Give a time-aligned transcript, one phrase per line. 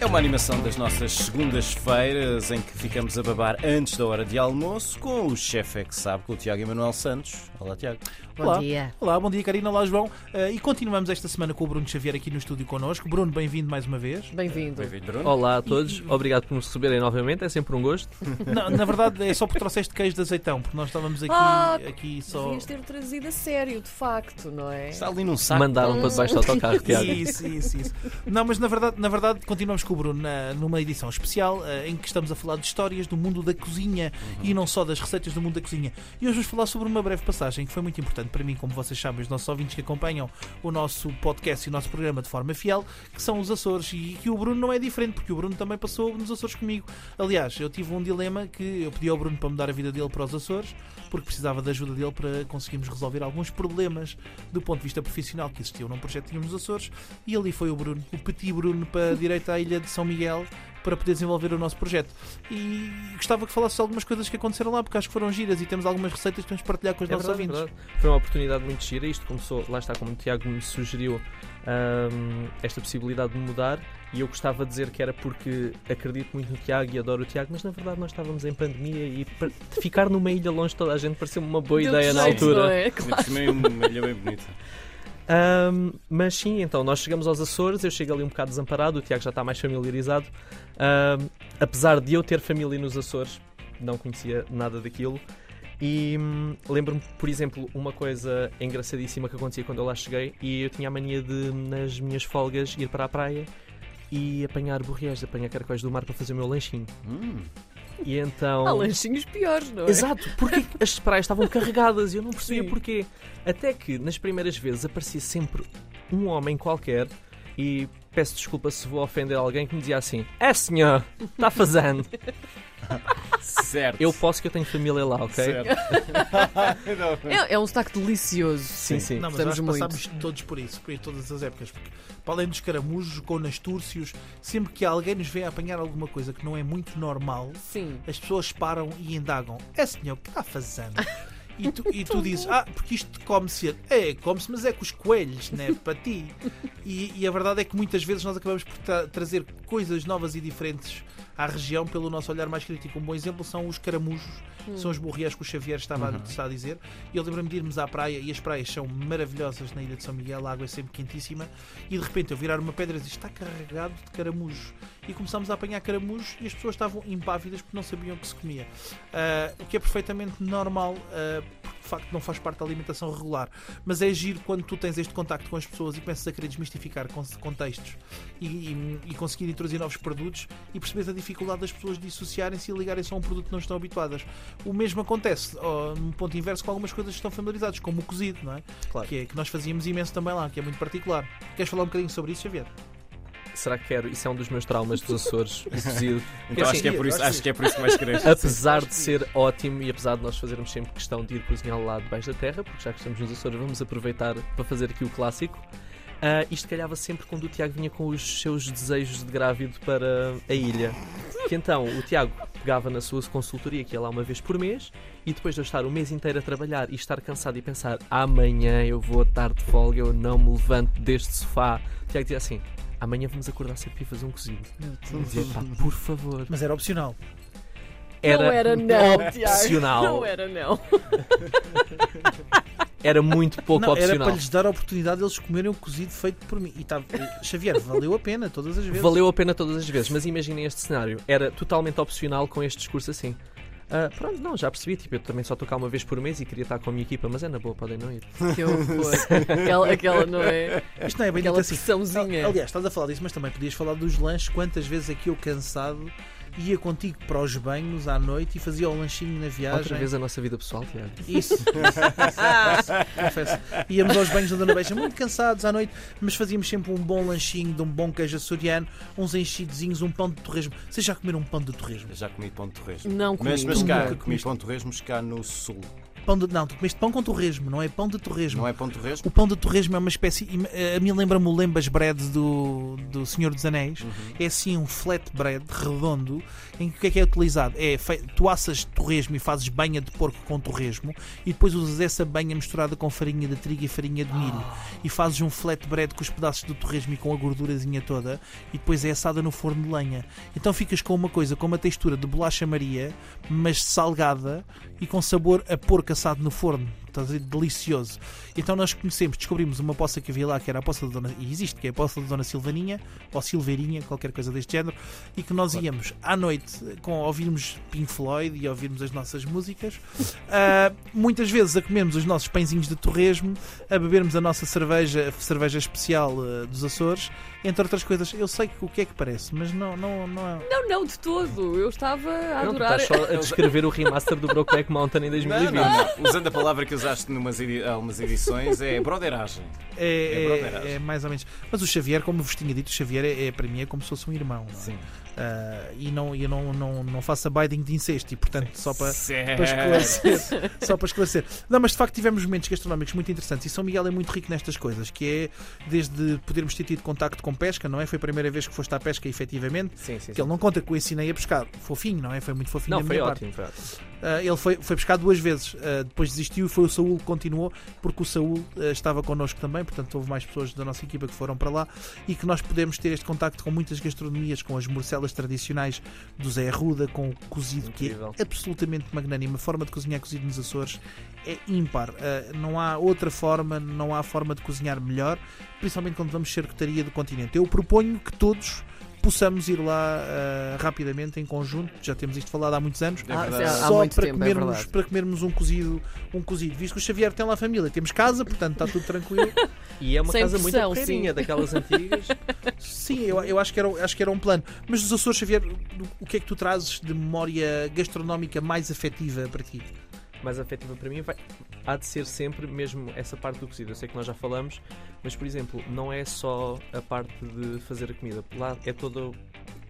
[0.00, 4.38] É uma animação das nossas segundas-feiras em que ficamos a babar antes da hora de
[4.38, 7.50] almoço com o chefe é que sabe, com o Tiago Emanuel Santos.
[7.58, 7.98] Olá, Tiago.
[8.34, 8.58] Bom Olá.
[8.58, 8.94] dia.
[8.98, 10.10] Olá, bom dia Karina, olá João.
[10.32, 13.06] Eh, e continuamos esta semana com o Bruno Xavier aqui no estúdio connosco.
[13.06, 14.24] Bruno, bem-vindo mais uma vez.
[14.32, 14.76] Bem-vindo.
[14.80, 15.28] Bem-vindo, Bruno.
[15.28, 18.08] Olá a todos, obrigado por nos receberem novamente, é sempre um gosto.
[18.46, 21.78] Na, na verdade, é só porque trouxeste queijo de azeitão, porque nós estávamos aqui, Ah,
[21.86, 22.44] aqui só.
[22.44, 24.88] Devias ter trazido a sério, de facto, não é?
[24.88, 25.58] Está ali num saco.
[25.60, 27.04] Mandaram para debaixo do autocarro, Tiago.
[27.04, 27.94] Isso, isso, isso.
[28.24, 31.88] Não, mas na verdade, na verdade continuamos com o Bruno na- numa edição especial eh,
[31.88, 35.00] em que estamos a falar de histórias do mundo da cozinha e não só das
[35.00, 35.92] receitas do mundo da cozinha.
[36.20, 38.72] E hoje vamos falar sobre uma breve passagem que foi muito importante para mim, como
[38.72, 40.28] vocês sabem, os nossos ouvintes que acompanham
[40.62, 43.92] o nosso podcast e o nosso programa de forma fiel, que são os Açores.
[43.92, 46.86] E que o Bruno não é diferente, porque o Bruno também passou nos Açores comigo.
[47.18, 50.08] Aliás, eu tive um dilema que eu pedi ao Bruno para mudar a vida dele
[50.08, 50.74] para os Açores,
[51.10, 54.16] porque precisava da ajuda dele para conseguirmos resolver alguns problemas
[54.52, 56.90] do ponto de vista profissional que existiam num projeto que tínhamos nos Açores.
[57.26, 60.04] E ali foi o Bruno, o petit Bruno, para a direita à ilha de São
[60.04, 60.44] Miguel
[60.82, 62.08] para poder desenvolver o nosso projeto.
[62.50, 65.66] E gostava que falasse algumas coisas que aconteceram lá, porque acho que foram giras e
[65.66, 67.74] temos algumas receitas que temos de partilhar com os É nossos verdade, é ouvintes.
[67.76, 68.00] verdade.
[68.00, 69.06] Foi uma oportunidade muito gira.
[69.06, 71.20] Isto começou, lá está, como o Tiago me sugeriu,
[71.66, 73.78] ahm, esta possibilidade de mudar.
[74.12, 77.26] E eu gostava de dizer que era porque acredito muito no Tiago e adoro o
[77.26, 79.26] Tiago, mas na verdade nós estávamos em pandemia e
[79.80, 82.62] ficar numa ilha longe de toda a gente pareceu-me uma boa Deu ideia na altura.
[82.64, 82.90] não é?
[82.90, 84.44] Por cima é uma ilha bem bonita.
[85.30, 89.02] Ahm, mas sim, então nós chegamos aos Açores, eu chego ali um bocado desamparado, o
[89.02, 90.26] Tiago já está mais familiarizado.
[90.76, 91.28] Ahm,
[91.60, 93.40] apesar de eu ter família nos Açores,
[93.80, 95.20] não conhecia nada daquilo.
[95.80, 100.62] E hum, lembro-me, por exemplo, uma coisa engraçadíssima que acontecia quando eu lá cheguei e
[100.62, 103.46] eu tinha a mania de, nas minhas folgas, ir para a praia
[104.10, 106.86] e apanhar borriés, apanhar caracóis do mar para fazer o meu lanchinho.
[107.08, 107.38] Hum,
[108.04, 108.66] E então.
[108.66, 109.90] Há lanchinhos piores, não é?
[109.90, 112.68] Exato, porque as praias estavam carregadas e eu não percebia Sim.
[112.68, 113.06] porquê.
[113.44, 115.64] Até que nas primeiras vezes aparecia sempre
[116.12, 117.08] um homem qualquer
[117.56, 122.04] e peço desculpa se vou ofender alguém que me dizia assim: É senhor, está fazendo.
[123.40, 124.00] certo.
[124.00, 125.44] Eu posso que eu tenho família lá, ok?
[127.28, 128.62] É, é um sotaque delicioso.
[128.62, 129.18] Sim, sim.
[129.18, 129.78] Não, mas nós muito.
[129.78, 131.70] passámos todos por isso, por todas as épocas.
[131.70, 131.90] Porque,
[132.24, 134.12] para além dos caramujos, com nastúrcios,
[134.42, 137.98] sempre que alguém nos vê a apanhar alguma coisa que não é muito normal, Sim.
[138.06, 140.94] as pessoas param e indagam: É senhor, o que está fazendo?
[141.62, 143.74] E tu, e tu dizes: Ah, porque isto come-se.
[143.88, 145.74] É, come-se, mas é com os coelhos, né?
[145.84, 146.24] Para ti.
[146.84, 150.34] E, e a verdade é que muitas vezes nós acabamos por tra- trazer coisas novas
[150.34, 151.02] e diferentes
[151.40, 152.98] à região pelo nosso olhar mais crítico.
[152.98, 154.30] Um bom exemplo são os caramujos,
[154.76, 156.78] são os borriés que o Xavier estava a, está a dizer.
[157.14, 160.02] E eu lembro-me de irmos à praia e as praias são maravilhosas na ilha de
[160.02, 161.48] São Miguel, a água é sempre quentíssima.
[161.88, 164.74] E de repente eu virar uma pedra e dizer: Está carregado de caramujos.
[165.08, 168.26] E começámos a apanhar caramujos e as pessoas estavam impávidas porque não sabiam o que
[168.26, 168.68] se comia.
[169.10, 173.48] Ah, o que é perfeitamente normal, porque de facto não faz parte da alimentação regular.
[173.84, 176.48] Mas é giro quando tu tens este contacto com as pessoas e começas a querer
[176.48, 177.96] desmistificar con- contextos
[178.40, 182.74] e, e, e conseguir introduzir novos produtos e percebes a dificuldade das pessoas dissociarem-se e
[182.74, 184.24] ligarem-se a um produto que não estão habituadas.
[184.64, 188.04] O mesmo acontece, ó, no ponto inverso, com algumas coisas que estão familiarizadas, como o
[188.04, 188.62] cozido, não é?
[188.90, 189.08] Claro.
[189.08, 191.26] Que, é que nós fazíamos imenso também lá, que é muito particular.
[191.56, 192.66] Queres falar um bocadinho sobre isso, Xavier?
[193.60, 194.08] Será que quero?
[194.08, 196.22] Isso é um dos meus traumas dos Açores, o cozido.
[196.50, 198.16] Então acho, assim, que é por isso, acho que é por isso que vais querer.
[198.26, 202.00] Apesar de ser ótimo e apesar de nós fazermos sempre questão de ir cozinhar lá
[202.00, 205.10] debaixo da terra, porque já que estamos nos Açores, vamos aproveitar para fazer aqui o
[205.10, 205.58] clássico.
[206.22, 210.34] Ah, isto calhava sempre quando o Tiago vinha com os seus desejos de grávido para
[210.48, 210.94] a ilha.
[211.46, 214.90] Que então o Tiago pegava na sua consultoria, que ia lá uma vez por mês,
[215.26, 217.98] e depois de eu estar o mês inteiro a trabalhar e estar cansado e pensar
[218.10, 222.38] amanhã eu vou estar de folga, eu não me levanto deste sofá, o Tiago dizia
[222.38, 222.60] assim:
[223.00, 224.68] amanhã vamos acordar para ir fazer um cozido.
[225.12, 226.46] Eu dizia, pá, por favor.
[226.48, 227.16] Mas era opcional.
[228.22, 230.02] não era não, opcional.
[230.02, 230.78] Não era não.
[233.02, 234.26] Era muito pouco não, era opcional.
[234.26, 236.72] para lhes dar a oportunidade de eles comerem o cozido feito por mim.
[236.76, 237.02] E tá,
[237.42, 239.00] Xavier, valeu a pena todas as vezes.
[239.00, 241.18] Valeu a pena todas as vezes, mas imaginem este cenário.
[241.26, 243.34] Era totalmente opcional com este discurso assim.
[243.90, 244.96] Ah, pronto, não, já percebi.
[244.96, 247.02] Tipo, eu também só tocar uma vez por mês e queria estar com a minha
[247.02, 248.22] equipa, mas é na boa, podem não ir.
[248.54, 249.14] Que horror.
[249.48, 250.82] Aquela, aquela não é?
[251.06, 251.74] Isto não é bem Aquela assim.
[252.44, 254.48] Aliás, estás a falar disso, mas também podias falar dos lanches.
[254.48, 256.10] Quantas vezes aqui eu cansado
[256.58, 259.78] ia contigo para os banhos à noite e fazia o lanchinho na viagem.
[259.78, 261.10] Outra vez a nossa vida pessoal, Tiago.
[261.28, 261.56] Isso.
[263.16, 263.58] Confesso.
[263.88, 267.26] Íamos aos banhos da Dona Beija muito cansados à noite, mas fazíamos sempre um bom
[267.26, 268.86] lanchinho de um bom queijo açoriano,
[269.16, 270.72] uns enchidozinhos, um pão de torresmo.
[270.88, 272.14] Vocês já comeram um pão de torresmo?
[272.14, 273.12] Já comi pão de torresmo.
[273.12, 273.50] Não comi.
[273.50, 275.80] Mas, mas cá, comi pão de torresmo cá no sul.
[276.30, 276.52] Pão de.
[276.52, 278.60] Não, tu comeste pão com torresmo, não é pão de torresmo.
[278.60, 279.28] Não é ponto resmo?
[279.28, 280.48] O pão de torresmo é uma espécie.
[280.72, 284.00] eh, A mim lembra-me o Lembas Bread do, do Senhor dos Anéis.
[284.00, 284.10] Uhum.
[284.38, 286.42] É assim um flatbread redondo
[286.78, 287.74] em que o que é que é utilizado?
[287.76, 287.96] É
[288.36, 292.54] tu assas torresmo e fazes banha de porco com torresmo e depois usas essa banha
[292.54, 294.64] misturada com farinha de trigo e farinha de milho
[295.02, 298.40] e fazes um flatbread com os pedaços do torresmo e com a gordurazinha toda
[298.72, 300.24] e depois é assada no forno de lenha.
[300.56, 303.12] Então ficas com uma coisa com uma textura de bolacha Maria,
[303.48, 304.64] mas salgada
[305.00, 306.86] e com sabor a porco assado no forno.
[307.10, 307.40] Estás a ver?
[307.40, 308.18] Delicioso.
[308.56, 311.34] Então nós conhecemos, descobrimos uma poça que havia lá, que era a poça da Dona.
[311.38, 313.00] E existe, que é a poça da Dona Silvaninha,
[313.32, 314.96] ou Silveirinha, qualquer coisa deste género,
[315.36, 320.00] e que nós íamos à noite com ouvirmos Pink Floyd e ouvirmos as nossas músicas,
[320.48, 323.54] ah, muitas vezes a comermos os nossos pãezinhos de torresmo,
[323.88, 327.30] a bebermos a nossa cerveja, a cerveja especial ah, dos Açores,
[327.64, 328.32] entre outras coisas.
[328.32, 330.58] Eu sei que o que é que parece, mas não, não, não é.
[330.70, 331.78] Não, não, de todo.
[331.78, 332.98] Eu estava a Não, adorar.
[333.00, 335.72] estás só a descrever o remaster do Brokeback Mountain em Não, 2020.
[335.74, 335.84] não,
[336.18, 336.28] não.
[336.30, 339.62] Usando a palavra que usaste numas edi algumas edições, é broderagem.
[339.96, 340.90] É É, broderagem.
[340.92, 341.46] é, é mais ou menos.
[341.70, 344.02] Mas o Xavier, como vos tinha dito, o Xavier é, é, para mim é como
[344.02, 344.64] se fosse um irmão.
[344.64, 344.82] não é?
[344.82, 344.98] Sim.
[345.36, 349.12] Ah, e não, eu não, não, não faço abiding de incesto e portanto só para,
[349.56, 350.70] para esclarecer.
[350.82, 351.44] só para esclarecer.
[351.68, 354.50] Não, mas de facto tivemos momentos gastronómicos muito interessantes e São Miguel é muito rico
[354.50, 358.06] nestas coisas, que é desde podermos ter tido contacto com pesca, não é?
[358.06, 359.92] Foi a primeira vez que foste à pesca efetivamente.
[359.96, 360.42] Sim, sim, Que sim.
[360.42, 361.66] ele não conta que o ensinei a pescar.
[361.80, 362.40] Fofinho, não é?
[362.40, 363.80] Foi muito fofinho Não, da foi minha ótimo, foi ótimo.
[363.86, 364.10] parte.
[364.22, 367.72] Ah, ele foi, foi pescar duas vezes, Ah, depois desistiu e foi o Saúl continuou,
[368.02, 371.34] porque o Saúl ah, estava connosco também, portanto houve mais pessoas da nossa equipa que
[371.34, 371.88] foram para lá
[372.26, 376.02] e que nós podemos ter este contacto com muitas gastronomias, com as morcelas tradicionais
[376.38, 378.32] do Zé Arruda, com o cozido Incrível.
[378.32, 379.56] que é absolutamente magnânimo.
[379.56, 381.00] A forma de cozinhar cozido nos Açores
[381.46, 382.12] é ímpar.
[382.18, 385.38] Ah, não há outra forma, não há forma de cozinhar melhor,
[385.78, 387.56] principalmente quando vamos charcutaria do continente.
[387.56, 388.82] Eu proponho que todos
[389.20, 393.32] possamos ir lá ah, rapidamente em conjunto, já temos isto falado há muitos anos, É
[393.32, 394.88] Ah, só muito para, tempo, é comermos, verdade.
[394.88, 396.02] para comermos um cozido,
[396.34, 396.74] um cozido.
[396.76, 399.50] Visto que o Xavier tem lá família, temos casa, portanto está tudo tranquilo.
[400.02, 401.30] E é uma Sem casa muito pressão, sim.
[401.30, 402.24] daquelas antigas.
[402.80, 404.62] Sim, eu, eu acho, que era, acho que era um plano.
[404.88, 405.62] Mas dos Açores, Xavier,
[406.18, 409.82] o que é que tu trazes de memória gastronómica mais afetiva para ti?
[410.44, 411.36] Mais afetiva para mim vai,
[411.86, 413.90] há de ser sempre mesmo essa parte do cozido.
[413.90, 414.80] Eu sei que nós já falamos,
[415.22, 418.44] mas por exemplo, não é só a parte de fazer a comida.
[418.56, 419.34] Lá é todo,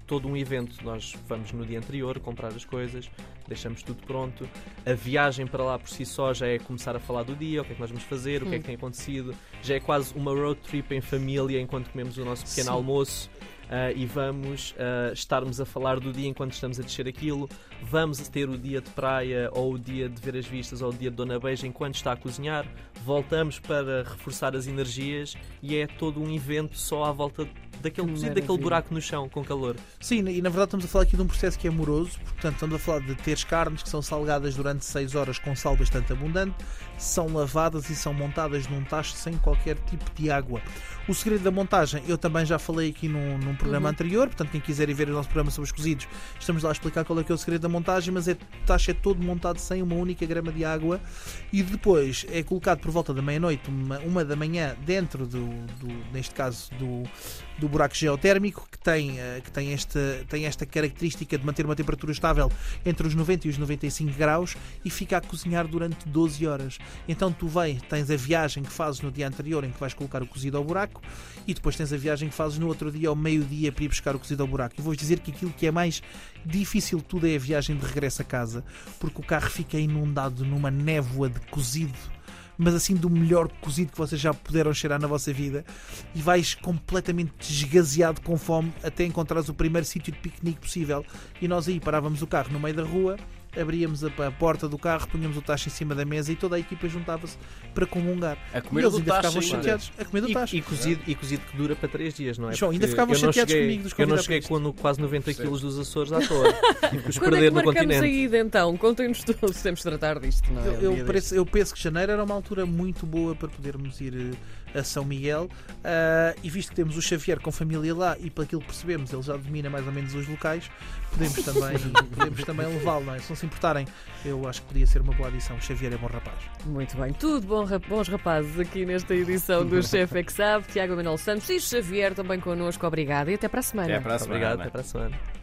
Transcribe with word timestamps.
todo 0.06 0.28
um 0.28 0.36
evento. 0.36 0.84
Nós 0.84 1.14
vamos 1.28 1.52
no 1.52 1.64
dia 1.64 1.78
anterior 1.78 2.18
comprar 2.20 2.48
as 2.48 2.64
coisas, 2.64 3.10
deixamos 3.46 3.82
tudo 3.82 4.04
pronto. 4.04 4.48
A 4.84 4.92
viagem 4.92 5.46
para 5.46 5.62
lá 5.62 5.78
por 5.78 5.88
si 5.88 6.04
só 6.04 6.34
já 6.34 6.46
é 6.46 6.58
começar 6.58 6.96
a 6.96 7.00
falar 7.00 7.22
do 7.22 7.34
dia, 7.34 7.62
o 7.62 7.64
que 7.64 7.72
é 7.72 7.74
que 7.74 7.80
nós 7.80 7.90
vamos 7.90 8.04
fazer, 8.04 8.42
o 8.42 8.46
que 8.46 8.56
é 8.56 8.58
que 8.58 8.64
tem 8.64 8.74
acontecido. 8.74 9.34
Já 9.62 9.74
é 9.76 9.80
quase 9.80 10.14
uma 10.14 10.32
road 10.32 10.60
trip 10.60 10.94
em 10.94 11.00
família 11.00 11.60
enquanto 11.60 11.90
comemos 11.90 12.18
o 12.18 12.24
nosso 12.24 12.46
pequeno 12.46 12.68
Sim. 12.68 12.74
almoço. 12.74 13.30
Ah, 13.70 13.92
e 13.92 14.04
vamos 14.04 14.74
ah, 14.76 15.12
estarmos 15.12 15.60
a 15.60 15.64
falar 15.64 16.00
do 16.00 16.12
dia 16.12 16.28
enquanto 16.28 16.52
estamos 16.52 16.80
a 16.80 16.82
descer 16.82 17.06
aquilo. 17.06 17.48
Vamos 17.82 18.18
ter 18.28 18.48
o 18.48 18.58
dia 18.58 18.80
de 18.80 18.90
praia, 18.90 19.48
ou 19.52 19.74
o 19.74 19.78
dia 19.78 20.08
de 20.08 20.20
ver 20.20 20.36
as 20.36 20.46
vistas, 20.46 20.82
ou 20.82 20.90
o 20.90 20.92
dia 20.92 21.10
de 21.10 21.16
Dona 21.16 21.38
Beija 21.38 21.66
enquanto 21.66 21.94
está 21.94 22.12
a 22.12 22.16
cozinhar. 22.16 22.66
Voltamos 23.04 23.60
para 23.60 24.02
reforçar 24.02 24.56
as 24.56 24.66
energias 24.66 25.36
e 25.62 25.76
é 25.76 25.86
todo 25.86 26.20
um 26.20 26.34
evento 26.34 26.76
só 26.76 27.04
à 27.04 27.12
volta 27.12 27.48
daquele 27.80 28.06
Que 28.08 28.12
cozido, 28.14 28.34
daquele 28.34 28.58
buraco 28.58 28.92
no 28.94 29.00
chão 29.00 29.28
com 29.28 29.42
calor. 29.44 29.76
Sim, 30.00 30.18
e 30.28 30.40
na 30.42 30.48
verdade 30.50 30.66
estamos 30.68 30.84
a 30.84 30.88
falar 30.88 31.04
aqui 31.04 31.16
de 31.16 31.22
um 31.22 31.26
processo 31.26 31.58
que 31.58 31.66
é 31.66 31.70
amoroso, 31.70 32.18
portanto 32.20 32.54
estamos 32.54 32.76
a 32.76 32.78
falar 32.78 33.00
de 33.00 33.14
teres 33.16 33.44
carnes 33.44 33.82
que 33.82 33.88
são 33.88 34.00
salgadas 34.02 34.54
durante 34.54 34.84
6 34.84 35.14
horas 35.14 35.38
com 35.38 35.54
sal 35.56 35.76
bastante 35.76 36.12
abundante, 36.12 36.54
são 36.98 37.26
lavadas 37.32 37.88
e 37.90 37.96
são 37.96 38.12
montadas 38.12 38.66
num 38.68 38.82
tacho 38.84 39.12
sem 39.14 39.32
qualquer 39.38 39.76
tipo 39.88 40.04
de 40.14 40.30
água. 40.30 40.60
O 41.08 41.14
segredo 41.14 41.42
da 41.42 41.50
montagem, 41.50 42.02
eu 42.06 42.16
também 42.18 42.44
já 42.44 42.58
falei 42.58 42.90
aqui 42.90 43.08
num, 43.08 43.38
num 43.38 43.56
programa 43.56 43.86
Uhum. 43.88 43.92
anterior, 43.92 44.26
portanto 44.28 44.50
quem 44.50 44.60
quiser 44.60 44.88
ir 44.88 44.94
ver 44.94 45.08
o 45.08 45.12
nosso 45.12 45.28
programa 45.28 45.50
sobre 45.50 45.66
os 45.66 45.72
cozidos, 45.72 46.06
estamos 46.38 46.62
lá 46.62 46.68
a 46.70 46.72
explicar 46.72 47.04
qual 47.04 47.18
é 47.18 47.24
que 47.24 47.32
é 47.32 47.34
o 47.34 47.38
segredo 47.38 47.62
da 47.62 47.68
montagem, 47.68 48.12
mas 48.12 48.28
é, 48.28 48.32
o 48.32 48.66
tacho 48.66 48.90
é 48.90 48.94
todo 48.94 49.22
montado 49.22 49.58
sem 49.58 49.82
uma 49.82 49.94
única 49.94 50.24
grama 50.26 50.52
de 50.52 50.64
água 50.64 51.00
e 51.52 51.62
depois 51.62 52.26
é 52.30 52.42
colocado 52.42 52.80
por 52.80 52.90
volta 52.90 53.12
da 53.14 53.22
meia-noite, 53.22 53.68
uma, 53.70 53.98
uma 54.00 54.24
da 54.24 54.36
manhã, 54.36 54.76
dentro 54.84 55.26
do, 55.26 55.46
do- 55.80 56.12
neste 56.12 56.34
caso, 56.34 56.70
do, 56.78 57.02
do 57.60 57.68
buraco 57.68 57.94
geotérmico, 57.94 58.66
que 58.70 58.78
tem, 58.78 59.20
eh, 59.20 59.40
que 59.44 59.50
tem, 59.50 59.72
esta, 59.72 60.24
tem 60.28 60.46
esta 60.46 60.64
característica 60.64 61.38
de 61.38 61.44
manter 61.44 61.64
uma 61.64 61.76
temperatura 61.76 62.10
estável 62.10 62.50
entre 62.84 63.06
os 63.06 63.14
90 63.14 63.46
e 63.46 63.50
os 63.50 63.58
95 63.58 64.16
graus 64.16 64.56
e 64.84 64.90
fica 64.90 65.18
a 65.18 65.20
cozinhar 65.20 65.68
durante 65.68 66.08
12 66.08 66.46
horas. 66.46 66.78
Então 67.06 67.30
tu 67.30 67.46
vais, 67.46 67.80
tens 67.82 68.10
a 68.10 68.16
viagem 68.16 68.62
que 68.62 68.72
fazes 68.72 69.00
no 69.02 69.12
dia 69.12 69.28
anterior 69.28 69.62
em 69.62 69.70
que 69.70 69.78
vais 69.78 69.94
colocar 69.94 70.22
o 70.22 70.26
cozido 70.26 70.56
ao 70.56 70.64
buraco 70.64 71.02
e 71.46 71.54
depois 71.54 71.76
tens 71.76 71.92
a 71.92 71.96
viagem 71.96 72.28
que 72.28 72.34
fazes 72.34 72.58
no 72.58 72.66
outro 72.66 72.90
dia 72.90 73.08
ao 73.08 73.16
meio-dia 73.16 73.70
para 73.70 73.84
ir 73.84 73.88
buscar 73.88 74.16
o 74.16 74.18
cozido 74.18 74.42
ao 74.42 74.48
buraco. 74.48 74.74
E 74.78 74.82
vou 74.82 74.96
dizer 74.96 75.20
que 75.20 75.30
aquilo 75.30 75.52
que 75.52 75.66
é 75.66 75.70
mais 75.70 76.02
difícil 76.44 76.98
de 76.98 77.04
tudo 77.04 77.26
é 77.26 77.36
a 77.36 77.38
viagem 77.38 77.76
de 77.76 77.84
regresso 77.84 78.22
a 78.22 78.24
casa, 78.24 78.64
porque 78.98 79.20
o 79.20 79.24
carro 79.24 79.50
fica 79.50 79.78
inundado 79.78 80.44
numa 80.44 80.70
névoa 80.70 81.28
de 81.28 81.40
cozido 81.48 81.98
mas 82.60 82.74
assim 82.74 82.94
do 82.94 83.08
melhor 83.08 83.48
cozido 83.60 83.90
que 83.90 83.98
vocês 83.98 84.20
já 84.20 84.34
puderam 84.34 84.72
cheirar 84.74 85.00
na 85.00 85.08
vossa 85.08 85.32
vida 85.32 85.64
e 86.14 86.20
vais 86.20 86.54
completamente 86.54 87.32
desgaseado 87.40 88.20
com 88.20 88.36
fome 88.36 88.72
até 88.82 89.04
encontrares 89.04 89.48
o 89.48 89.54
primeiro 89.54 89.86
sítio 89.86 90.12
de 90.12 90.18
piquenique 90.18 90.60
possível. 90.60 91.04
E 91.40 91.48
nós 91.48 91.66
aí 91.66 91.80
parávamos 91.80 92.20
o 92.20 92.26
carro 92.26 92.52
no 92.52 92.60
meio 92.60 92.74
da 92.74 92.82
rua 92.82 93.16
abríamos 93.58 94.04
a, 94.04 94.08
a 94.26 94.30
porta 94.30 94.68
do 94.68 94.78
carro, 94.78 95.06
punhamos 95.08 95.36
o 95.36 95.42
tacho 95.42 95.68
em 95.68 95.72
cima 95.72 95.94
da 95.94 96.04
mesa 96.04 96.30
e 96.32 96.36
toda 96.36 96.56
a 96.56 96.58
equipa 96.58 96.88
juntava-se 96.88 97.36
para 97.74 97.86
comungar. 97.86 98.36
A 98.52 98.58
E 98.58 98.62
comer 98.62 98.82
eles 98.82 98.92
do 98.92 98.98
ainda 98.98 99.10
tacho 99.14 99.28
ficavam 99.28 99.40
ainda. 99.42 99.56
chateados 99.56 99.92
a 99.98 100.04
comer 100.04 100.20
do 100.20 100.32
tacho. 100.32 100.56
e 100.56 100.62
cozido, 100.62 101.02
e 101.06 101.14
cozido 101.14 101.42
que 101.50 101.56
dura 101.56 101.74
para 101.76 101.88
3 101.88 102.14
dias, 102.14 102.38
não 102.38 102.50
é? 102.50 102.54
João, 102.54 102.70
ainda 102.72 102.86
ficavam 102.88 103.14
eu 103.14 103.20
não 103.20 103.28
chateados 103.32 103.52
cheguei- 103.52 103.66
comigo 103.68 103.82
dos 103.88 103.98
Eu 103.98 104.06
não 104.06 104.18
cheguei 104.18 104.40
com 104.42 104.72
quase 104.72 105.00
90 105.00 105.24
Percebo. 105.24 105.46
quilos 105.48 105.60
dos 105.60 105.78
Açores 105.78 106.12
à 106.12 106.20
toa. 106.20 106.52
Tive 106.90 107.02
que 107.12 107.18
é 107.18 107.20
perder 107.20 107.50
que 107.52 107.56
no 107.56 107.62
continente. 107.64 108.04
a 108.04 108.08
ida 108.08 108.38
então? 108.38 108.76
Contem-nos 108.76 109.22
todos, 109.24 109.60
temos 109.62 109.80
de 109.80 109.84
tratar 109.84 110.18
disto, 110.20 110.52
não 110.52 110.62
é? 110.62 110.68
Eu, 110.68 110.96
eu, 110.96 111.06
eu 111.32 111.46
penso 111.46 111.74
que 111.74 111.82
janeiro 111.82 112.12
era 112.12 112.22
uma 112.24 112.34
altura 112.34 112.64
muito 112.66 113.04
boa 113.06 113.34
para 113.34 113.48
podermos 113.48 114.00
ir 114.00 114.14
eh, 114.32 114.36
a 114.74 114.82
São 114.84 115.04
Miguel 115.04 115.48
ah, 115.84 116.34
e 116.42 116.50
visto 116.50 116.70
que 116.70 116.76
temos 116.76 116.96
o 116.96 117.02
Xavier 117.02 117.40
com 117.40 117.50
família 117.50 117.94
lá 117.94 118.16
e 118.18 118.30
pelo 118.30 118.46
que 118.46 118.56
percebemos 118.58 119.12
ele 119.12 119.22
já 119.22 119.36
domina 119.36 119.68
mais 119.70 119.86
ou 119.86 119.92
menos 119.92 120.14
os 120.14 120.26
locais 120.28 120.70
podemos 121.10 121.34
também, 121.44 121.78
podemos 122.16 122.44
também 122.44 122.66
levá-lo, 122.66 123.04
não 123.06 123.14
é? 123.14 123.18
Se 123.18 123.30
não 123.30 123.36
se 123.36 123.46
importarem, 123.46 123.86
eu 124.24 124.48
acho 124.48 124.62
que 124.62 124.68
podia 124.68 124.86
ser 124.86 125.00
uma 125.02 125.12
boa 125.12 125.28
adição. 125.28 125.56
O 125.56 125.60
Xavier 125.60 125.92
é 125.92 125.96
bom 125.96 126.06
rapaz. 126.06 126.36
Muito 126.64 126.96
bem, 126.96 127.12
tudo 127.12 127.46
bom, 127.46 127.64
rap- 127.64 127.84
bons 127.88 128.06
rapazes 128.08 128.58
aqui 128.60 128.86
nesta 128.86 129.12
edição 129.14 129.66
do 129.66 129.82
Chefe 129.82 130.18
é 130.18 130.22
que 130.22 130.32
Sabe, 130.32 130.66
Tiago 130.68 130.94
Manuel 130.94 131.18
Santos 131.18 131.48
e 131.50 131.58
Xavier 131.58 132.14
também 132.14 132.38
connosco, 132.38 132.86
obrigado 132.86 133.28
e 133.30 133.34
até 133.34 133.48
para 133.48 133.58
a 133.60 133.62
semana. 133.62 133.94
Até 133.94 134.00
para 134.00 134.14
a 134.14 134.18
semana. 134.18 134.34
Obrigado, 134.36 134.60
até 134.60 134.70
para 134.70 134.80
a 134.80 134.84
semana. 134.84 135.39